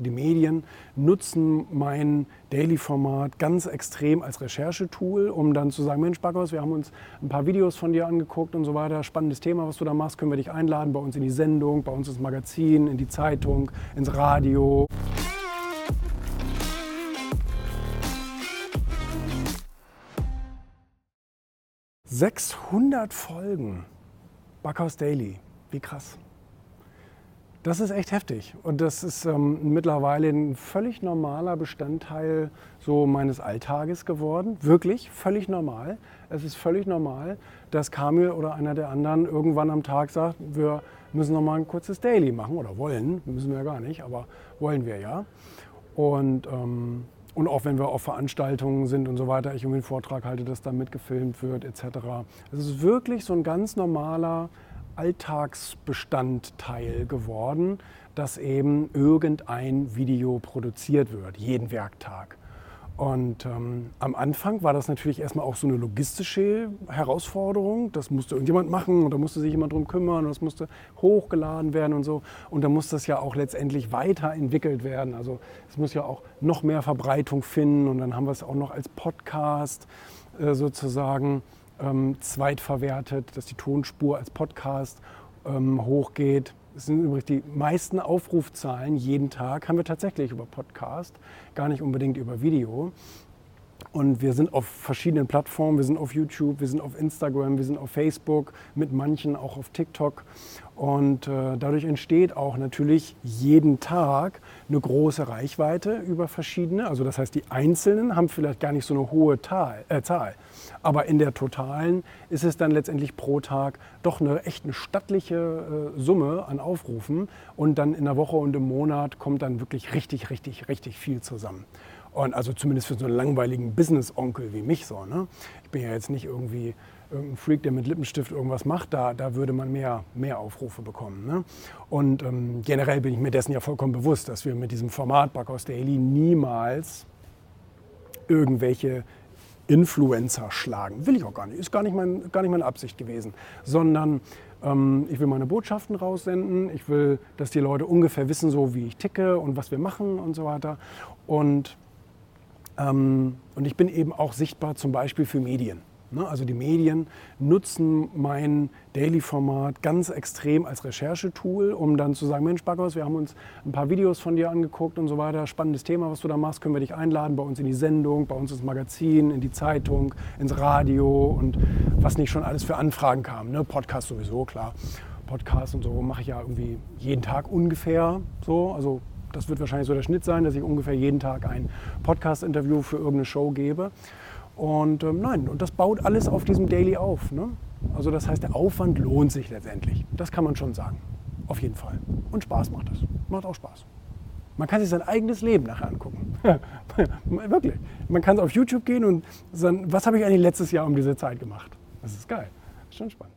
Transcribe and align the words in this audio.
Die 0.00 0.10
Medien 0.10 0.62
nutzen 0.94 1.66
mein 1.72 2.26
Daily-Format 2.50 3.40
ganz 3.40 3.66
extrem 3.66 4.22
als 4.22 4.40
Recherchetool, 4.40 5.28
um 5.28 5.54
dann 5.54 5.72
zu 5.72 5.82
sagen, 5.82 6.00
Mensch, 6.02 6.20
Backhaus, 6.20 6.52
wir 6.52 6.60
haben 6.60 6.70
uns 6.70 6.92
ein 7.20 7.28
paar 7.28 7.46
Videos 7.46 7.74
von 7.74 7.92
dir 7.92 8.06
angeguckt 8.06 8.54
und 8.54 8.64
so 8.64 8.74
weiter. 8.74 9.02
Spannendes 9.02 9.40
Thema, 9.40 9.66
was 9.66 9.76
du 9.78 9.84
da 9.84 9.94
machst, 9.94 10.16
können 10.16 10.30
wir 10.30 10.36
dich 10.36 10.52
einladen 10.52 10.92
bei 10.92 11.00
uns 11.00 11.16
in 11.16 11.22
die 11.22 11.30
Sendung, 11.30 11.82
bei 11.82 11.90
uns 11.90 12.06
ins 12.06 12.20
Magazin, 12.20 12.86
in 12.86 12.96
die 12.96 13.08
Zeitung, 13.08 13.72
ins 13.96 14.14
Radio. 14.14 14.86
»600 22.08 23.12
Folgen 23.12 23.84
Backhaus 24.62 24.96
Daily. 24.96 25.40
Wie 25.72 25.80
krass.« 25.80 26.16
Das 27.64 27.80
ist 27.80 27.90
echt 27.90 28.12
heftig 28.12 28.54
und 28.62 28.80
das 28.80 29.02
ist 29.02 29.24
ähm, 29.24 29.72
mittlerweile 29.74 30.28
ein 30.28 30.54
völlig 30.54 31.02
normaler 31.02 31.56
Bestandteil 31.56 32.50
so 32.78 33.06
meines 33.06 33.40
Alltages 33.40 34.04
geworden. 34.04 34.56
Wirklich 34.60 35.10
völlig 35.10 35.48
normal. 35.48 35.98
Es 36.30 36.44
ist 36.44 36.54
völlig 36.54 36.86
normal, 36.86 37.36
dass 37.70 37.90
Kamil 37.90 38.30
oder 38.30 38.54
einer 38.54 38.74
der 38.74 38.90
anderen 38.90 39.26
irgendwann 39.26 39.70
am 39.70 39.82
Tag 39.82 40.10
sagt, 40.10 40.36
wir 40.38 40.82
müssen 41.12 41.34
noch 41.34 41.40
mal 41.40 41.58
ein 41.58 41.66
kurzes 41.66 42.00
Daily 42.00 42.30
machen 42.30 42.56
oder 42.56 42.78
wollen, 42.78 43.22
müssen 43.24 43.50
wir 43.50 43.58
ja 43.58 43.64
gar 43.64 43.80
nicht, 43.80 44.02
aber 44.02 44.26
wollen 44.60 44.86
wir 44.86 44.98
ja. 44.98 45.24
Und, 45.96 46.46
ähm, 46.46 47.06
und 47.34 47.48
auch 47.48 47.64
wenn 47.64 47.76
wir 47.76 47.88
auf 47.88 48.02
Veranstaltungen 48.02 48.86
sind 48.86 49.08
und 49.08 49.16
so 49.16 49.26
weiter, 49.26 49.54
ich 49.54 49.62
irgendwie 49.62 49.78
einen 49.78 49.82
Vortrag 49.82 50.24
halte, 50.24 50.44
dass 50.44 50.62
da 50.62 50.70
mitgefilmt 50.70 51.42
wird 51.42 51.64
etc. 51.64 51.98
Es 52.52 52.60
ist 52.60 52.82
wirklich 52.82 53.24
so 53.24 53.32
ein 53.32 53.42
ganz 53.42 53.74
normaler 53.74 54.48
Alltagsbestandteil 54.98 57.06
geworden, 57.06 57.78
dass 58.14 58.36
eben 58.36 58.90
irgendein 58.94 59.94
Video 59.94 60.40
produziert 60.40 61.12
wird, 61.12 61.36
jeden 61.36 61.70
Werktag. 61.70 62.36
Und 62.98 63.46
ähm, 63.46 63.90
am 64.00 64.14
Anfang 64.16 64.64
war 64.64 64.72
das 64.72 64.88
natürlich 64.88 65.20
erstmal 65.20 65.46
auch 65.46 65.54
so 65.54 65.68
eine 65.68 65.76
logistische 65.76 66.70
Herausforderung. 66.88 67.92
Das 67.92 68.10
musste 68.10 68.34
irgendjemand 68.34 68.70
machen 68.70 69.04
und 69.04 69.12
da 69.12 69.18
musste 69.18 69.38
sich 69.38 69.52
jemand 69.52 69.72
drum 69.72 69.86
kümmern 69.86 70.24
und 70.24 70.30
das 70.30 70.40
musste 70.40 70.66
hochgeladen 71.00 71.74
werden 71.74 71.92
und 71.92 72.02
so. 72.02 72.22
Und 72.50 72.62
da 72.62 72.68
muss 72.68 72.88
das 72.88 73.06
ja 73.06 73.20
auch 73.20 73.36
letztendlich 73.36 73.92
weiterentwickelt 73.92 74.82
werden. 74.82 75.14
Also 75.14 75.38
es 75.70 75.76
muss 75.76 75.94
ja 75.94 76.02
auch 76.02 76.22
noch 76.40 76.64
mehr 76.64 76.82
Verbreitung 76.82 77.44
finden 77.44 77.86
und 77.86 77.98
dann 77.98 78.16
haben 78.16 78.26
wir 78.26 78.32
es 78.32 78.42
auch 78.42 78.56
noch 78.56 78.72
als 78.72 78.88
Podcast 78.88 79.86
äh, 80.40 80.54
sozusagen 80.54 81.42
ähm, 81.80 82.16
zweitverwertet, 82.20 83.36
dass 83.36 83.46
die 83.46 83.54
Tonspur 83.54 84.18
als 84.18 84.30
Podcast 84.30 85.00
ähm, 85.44 85.84
hochgeht. 85.84 86.54
Es 86.76 86.86
sind 86.86 87.02
übrigens 87.02 87.24
die 87.24 87.42
meisten 87.54 87.98
Aufrufzahlen 87.98 88.96
jeden 88.96 89.30
Tag 89.30 89.68
haben 89.68 89.76
wir 89.76 89.84
tatsächlich 89.84 90.30
über 90.30 90.46
Podcast, 90.46 91.14
gar 91.54 91.68
nicht 91.68 91.82
unbedingt 91.82 92.16
über 92.16 92.40
Video. 92.40 92.92
Und 93.98 94.22
wir 94.22 94.32
sind 94.32 94.54
auf 94.54 94.64
verschiedenen 94.64 95.26
Plattformen, 95.26 95.76
wir 95.76 95.82
sind 95.82 95.98
auf 95.98 96.14
YouTube, 96.14 96.60
wir 96.60 96.68
sind 96.68 96.80
auf 96.80 96.96
Instagram, 96.96 97.58
wir 97.58 97.64
sind 97.64 97.76
auf 97.76 97.90
Facebook, 97.90 98.52
mit 98.76 98.92
manchen 98.92 99.34
auch 99.34 99.56
auf 99.56 99.70
TikTok. 99.70 100.22
Und 100.76 101.26
äh, 101.26 101.56
dadurch 101.58 101.82
entsteht 101.82 102.36
auch 102.36 102.56
natürlich 102.56 103.16
jeden 103.24 103.80
Tag 103.80 104.40
eine 104.68 104.78
große 104.78 105.26
Reichweite 105.26 105.96
über 105.96 106.28
verschiedene. 106.28 106.86
Also 106.86 107.02
das 107.02 107.18
heißt, 107.18 107.34
die 107.34 107.42
Einzelnen 107.48 108.14
haben 108.14 108.28
vielleicht 108.28 108.60
gar 108.60 108.70
nicht 108.70 108.84
so 108.84 108.94
eine 108.94 109.10
hohe 109.10 109.42
Tal, 109.42 109.84
äh, 109.88 110.00
Zahl. 110.00 110.36
Aber 110.80 111.06
in 111.06 111.18
der 111.18 111.34
totalen 111.34 112.04
ist 112.30 112.44
es 112.44 112.56
dann 112.56 112.70
letztendlich 112.70 113.16
pro 113.16 113.40
Tag 113.40 113.80
doch 114.04 114.20
eine 114.20 114.44
echt 114.44 114.62
eine 114.62 114.74
stattliche 114.74 115.92
äh, 115.96 116.00
Summe 116.00 116.44
an 116.46 116.60
Aufrufen. 116.60 117.28
Und 117.56 117.76
dann 117.80 117.94
in 117.94 118.04
der 118.04 118.16
Woche 118.16 118.36
und 118.36 118.54
im 118.54 118.68
Monat 118.68 119.18
kommt 119.18 119.42
dann 119.42 119.58
wirklich 119.58 119.92
richtig, 119.92 120.30
richtig, 120.30 120.68
richtig 120.68 120.96
viel 120.96 121.20
zusammen. 121.20 121.64
Und 122.12 122.34
also 122.34 122.52
zumindest 122.52 122.88
für 122.88 122.94
so 122.94 123.06
einen 123.06 123.14
langweiligen 123.14 123.74
Business-Onkel 123.74 124.52
wie 124.52 124.62
mich 124.62 124.86
so. 124.86 125.04
Ne? 125.04 125.26
Ich 125.64 125.70
bin 125.70 125.82
ja 125.82 125.92
jetzt 125.92 126.10
nicht 126.10 126.24
irgendwie 126.24 126.74
irgendein 127.10 127.36
Freak, 127.36 127.62
der 127.62 127.72
mit 127.72 127.86
Lippenstift 127.86 128.32
irgendwas 128.32 128.64
macht, 128.64 128.92
da, 128.92 129.14
da 129.14 129.34
würde 129.34 129.52
man 129.52 129.72
mehr, 129.72 130.04
mehr 130.14 130.38
Aufrufe 130.38 130.82
bekommen. 130.82 131.26
Ne? 131.26 131.44
Und 131.90 132.22
ähm, 132.22 132.62
generell 132.62 133.00
bin 133.00 133.14
ich 133.14 133.18
mir 133.18 133.30
dessen 133.30 133.52
ja 133.52 133.60
vollkommen 133.60 133.92
bewusst, 133.92 134.28
dass 134.28 134.44
wir 134.44 134.54
mit 134.54 134.72
diesem 134.72 134.90
Format 134.90 135.32
Backhaus 135.32 135.64
Daily 135.64 135.96
niemals 135.96 137.06
irgendwelche 138.28 139.04
Influencer 139.68 140.50
schlagen. 140.50 141.06
Will 141.06 141.16
ich 141.16 141.24
auch 141.24 141.34
gar 141.34 141.46
nicht. 141.46 141.58
Ist 141.58 141.70
gar 141.70 141.82
nicht, 141.82 141.94
mein, 141.94 142.30
gar 142.32 142.42
nicht 142.42 142.50
meine 142.50 142.64
Absicht 142.64 142.98
gewesen. 142.98 143.34
Sondern 143.64 144.20
ähm, 144.62 145.06
ich 145.10 145.20
will 145.20 145.26
meine 145.26 145.46
Botschaften 145.46 145.94
raussenden. 145.94 146.70
Ich 146.74 146.88
will, 146.88 147.18
dass 147.36 147.50
die 147.50 147.60
Leute 147.60 147.86
ungefähr 147.86 148.28
wissen, 148.28 148.50
so 148.50 148.74
wie 148.74 148.86
ich 148.86 148.96
ticke 148.96 149.38
und 149.38 149.56
was 149.56 149.70
wir 149.70 149.78
machen 149.78 150.18
und 150.18 150.34
so 150.34 150.44
weiter. 150.44 150.78
Und, 151.26 151.76
und 152.78 153.64
ich 153.64 153.76
bin 153.76 153.88
eben 153.88 154.12
auch 154.12 154.32
sichtbar 154.32 154.76
zum 154.76 154.92
Beispiel 154.92 155.24
für 155.24 155.40
Medien. 155.40 155.82
Ne? 156.10 156.26
Also 156.26 156.44
die 156.44 156.54
Medien 156.54 157.06
nutzen 157.38 158.08
mein 158.14 158.70
Daily-Format 158.94 159.82
ganz 159.82 160.08
extrem 160.08 160.64
als 160.64 160.84
Recherchetool, 160.84 161.72
um 161.72 161.96
dann 161.96 162.14
zu 162.14 162.26
sagen, 162.26 162.44
Mensch 162.44 162.64
Backhaus, 162.64 162.96
wir 162.96 163.04
haben 163.04 163.14
uns 163.14 163.34
ein 163.66 163.72
paar 163.72 163.90
Videos 163.90 164.18
von 164.18 164.36
dir 164.36 164.50
angeguckt 164.50 164.98
und 164.98 165.08
so 165.08 165.18
weiter. 165.18 165.46
Spannendes 165.46 165.84
Thema, 165.84 166.10
was 166.10 166.20
du 166.20 166.28
da 166.28 166.36
machst, 166.36 166.60
können 166.60 166.74
wir 166.74 166.80
dich 166.80 166.94
einladen 166.94 167.36
bei 167.36 167.42
uns 167.42 167.58
in 167.58 167.66
die 167.66 167.74
Sendung, 167.74 168.26
bei 168.26 168.34
uns 168.34 168.52
ins 168.52 168.62
Magazin, 168.62 169.30
in 169.30 169.40
die 169.40 169.50
Zeitung, 169.50 170.14
ins 170.38 170.58
Radio 170.58 171.26
und 171.26 171.58
was 171.96 172.16
nicht 172.16 172.30
schon 172.30 172.42
alles 172.42 172.64
für 172.64 172.76
Anfragen 172.76 173.22
kam. 173.22 173.50
Ne? 173.50 173.64
Podcast 173.64 174.08
sowieso, 174.08 174.44
klar. 174.44 174.74
Podcast 175.26 175.74
und 175.74 175.82
so 175.82 175.92
mache 176.00 176.22
ich 176.22 176.28
ja 176.28 176.40
irgendwie 176.40 176.78
jeden 176.98 177.20
Tag 177.20 177.52
ungefähr 177.52 178.22
so. 178.46 178.72
Also 178.72 179.02
das 179.32 179.48
wird 179.48 179.60
wahrscheinlich 179.60 179.86
so 179.86 179.94
der 179.94 180.02
Schnitt 180.02 180.24
sein, 180.24 180.44
dass 180.44 180.54
ich 180.54 180.62
ungefähr 180.62 180.94
jeden 180.94 181.20
Tag 181.20 181.46
ein 181.46 181.68
Podcast-Interview 182.02 182.82
für 182.82 182.96
irgendeine 182.96 183.24
Show 183.24 183.50
gebe. 183.50 183.90
Und 184.56 185.04
ähm, 185.04 185.20
nein, 185.20 185.48
und 185.48 185.62
das 185.62 185.70
baut 185.70 186.04
alles 186.04 186.28
auf 186.28 186.44
diesem 186.44 186.68
Daily 186.68 186.96
auf. 186.96 187.30
Ne? 187.30 187.48
Also 187.94 188.10
das 188.10 188.28
heißt, 188.28 188.42
der 188.42 188.56
Aufwand 188.56 188.98
lohnt 188.98 189.30
sich 189.30 189.50
letztendlich. 189.50 190.04
Das 190.10 190.32
kann 190.32 190.44
man 190.44 190.56
schon 190.56 190.74
sagen. 190.74 190.98
Auf 191.46 191.62
jeden 191.62 191.76
Fall. 191.76 191.98
Und 192.30 192.42
Spaß 192.42 192.70
macht 192.70 192.90
es. 192.92 193.04
Macht 193.28 193.46
auch 193.46 193.54
Spaß. 193.54 193.86
Man 194.56 194.66
kann 194.66 194.80
sich 194.80 194.90
sein 194.90 195.02
eigenes 195.02 195.40
Leben 195.40 195.64
nachher 195.64 195.86
angucken. 195.88 196.34
Wirklich. 197.24 197.74
Man 198.08 198.22
kann 198.22 198.40
auf 198.40 198.50
YouTube 198.50 198.84
gehen 198.84 199.04
und 199.04 199.24
sagen, 199.52 199.84
was 199.90 200.06
habe 200.06 200.18
ich 200.18 200.24
eigentlich 200.24 200.40
letztes 200.40 200.72
Jahr 200.72 200.84
um 200.84 200.96
diese 200.96 201.14
Zeit 201.14 201.38
gemacht? 201.38 201.70
Das 202.02 202.12
ist 202.12 202.28
geil. 202.28 202.48
Schon 202.90 203.08
spannend. 203.08 203.34